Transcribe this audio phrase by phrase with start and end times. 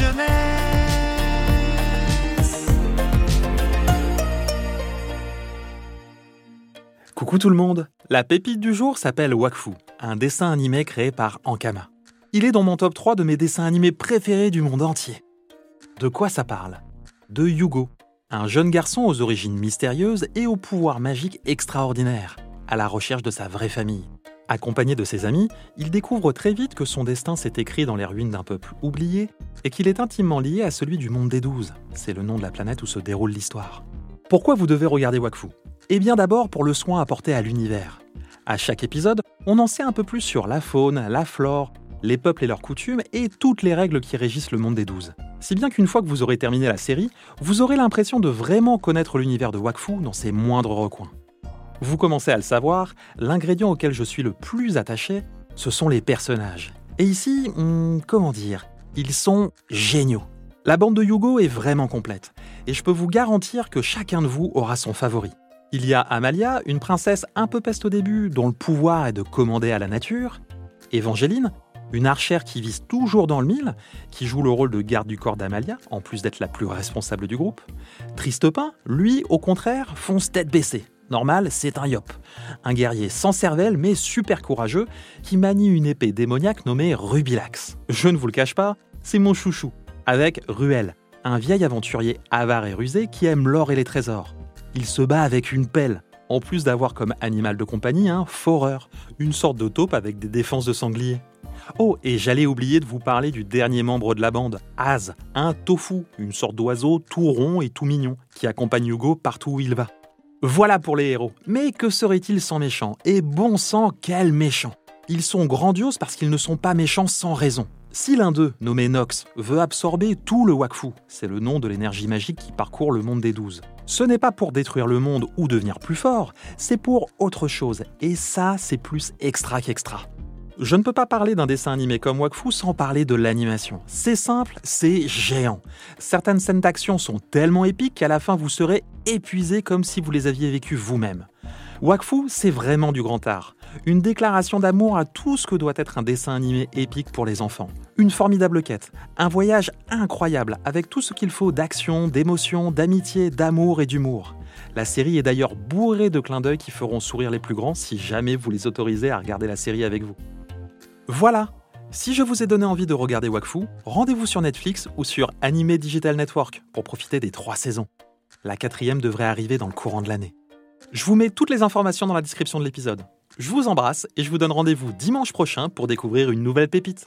[0.00, 0.36] jeunesse.
[7.14, 9.70] Coucou tout le monde La pépite du jour s'appelle Wakfu,
[10.00, 11.88] un dessin animé créé par Ankama.
[12.32, 15.24] Il est dans mon top 3 de mes dessins animés préférés du monde entier.
[15.98, 16.80] De quoi ça parle?
[17.30, 17.88] De Yugo,
[18.30, 22.36] un jeune garçon aux origines mystérieuses et au pouvoir magique extraordinaire,
[22.68, 24.04] à la recherche de sa vraie famille.
[24.48, 28.04] Accompagné de ses amis, il découvre très vite que son destin s'est écrit dans les
[28.04, 29.28] ruines d'un peuple oublié
[29.64, 31.74] et qu'il est intimement lié à celui du monde des douze.
[31.94, 33.84] C'est le nom de la planète où se déroule l'histoire.
[34.28, 35.48] Pourquoi vous devez regarder Wakfu?
[35.88, 38.00] Eh bien d'abord pour le soin apporté à l'univers.
[38.44, 41.72] À chaque épisode, on en sait un peu plus sur la faune, la flore,
[42.02, 45.14] les peuples et leurs coutumes et toutes les règles qui régissent le monde des douze.
[45.40, 47.10] Si bien qu'une fois que vous aurez terminé la série,
[47.40, 51.10] vous aurez l'impression de vraiment connaître l'univers de Wakfu dans ses moindres recoins.
[51.80, 55.22] Vous commencez à le savoir, l'ingrédient auquel je suis le plus attaché,
[55.54, 56.72] ce sont les personnages.
[56.98, 58.66] Et ici, hmm, comment dire,
[58.96, 60.22] ils sont géniaux.
[60.64, 62.32] La bande de Yugo est vraiment complète,
[62.66, 65.30] et je peux vous garantir que chacun de vous aura son favori.
[65.72, 69.12] Il y a Amalia, une princesse un peu peste au début, dont le pouvoir est
[69.12, 70.40] de commander à la nature.
[70.92, 71.52] Évangéline,
[71.92, 73.74] une archère qui vise toujours dans le mille,
[74.10, 77.26] qui joue le rôle de garde du corps d'Amalia, en plus d'être la plus responsable
[77.26, 77.60] du groupe.
[78.16, 80.84] Tristepin, lui, au contraire, fonce tête baissée.
[81.10, 82.12] Normal, c'est un yop.
[82.64, 84.86] Un guerrier sans cervelle, mais super courageux,
[85.22, 87.78] qui manie une épée démoniaque nommée Rubilax.
[87.88, 89.72] Je ne vous le cache pas, c'est mon chouchou.
[90.06, 94.34] Avec Ruel, un vieil aventurier avare et rusé qui aime l'or et les trésors.
[94.74, 98.90] Il se bat avec une pelle, en plus d'avoir comme animal de compagnie un foreur,
[99.18, 101.20] une sorte de taupe avec des défenses de sanglier.
[101.78, 105.52] Oh, et j'allais oublier de vous parler du dernier membre de la bande, Az, un
[105.52, 109.74] tofu, une sorte d'oiseau tout rond et tout mignon, qui accompagne Hugo partout où il
[109.74, 109.86] va.
[110.42, 111.32] Voilà pour les héros.
[111.46, 112.96] Mais que serait-il sans méchants?
[113.04, 114.74] Et bon sang, quel méchant
[115.08, 117.66] Ils sont grandioses parce qu'ils ne sont pas méchants sans raison.
[117.90, 122.08] Si l'un d'eux, nommé Nox, veut absorber tout le Wakfu, c'est le nom de l'énergie
[122.08, 125.48] magique qui parcourt le monde des douze, ce n'est pas pour détruire le monde ou
[125.48, 127.84] devenir plus fort, c'est pour autre chose.
[128.02, 130.02] Et ça, c'est plus extra qu'extra.
[130.58, 133.80] Je ne peux pas parler d'un dessin animé comme Wakfu sans parler de l'animation.
[133.86, 135.60] C'est simple, c'est géant.
[135.98, 140.10] Certaines scènes d'action sont tellement épiques qu'à la fin vous serez épuisé comme si vous
[140.10, 141.26] les aviez vécues vous-même.
[141.82, 143.54] Wakfu, c'est vraiment du grand art.
[143.84, 147.42] Une déclaration d'amour à tout ce que doit être un dessin animé épique pour les
[147.42, 147.68] enfants.
[147.98, 153.82] Une formidable quête, un voyage incroyable avec tout ce qu'il faut d'action, d'émotion, d'amitié, d'amour
[153.82, 154.34] et d'humour.
[154.74, 157.98] La série est d'ailleurs bourrée de clins d'œil qui feront sourire les plus grands si
[157.98, 160.16] jamais vous les autorisez à regarder la série avec vous.
[161.08, 161.50] Voilà
[161.92, 165.78] Si je vous ai donné envie de regarder Wakfu, rendez-vous sur Netflix ou sur Anime
[165.78, 167.86] Digital Network pour profiter des trois saisons.
[168.42, 170.34] La quatrième devrait arriver dans le courant de l'année.
[170.90, 173.02] Je vous mets toutes les informations dans la description de l'épisode.
[173.38, 177.06] Je vous embrasse et je vous donne rendez-vous dimanche prochain pour découvrir une nouvelle pépite.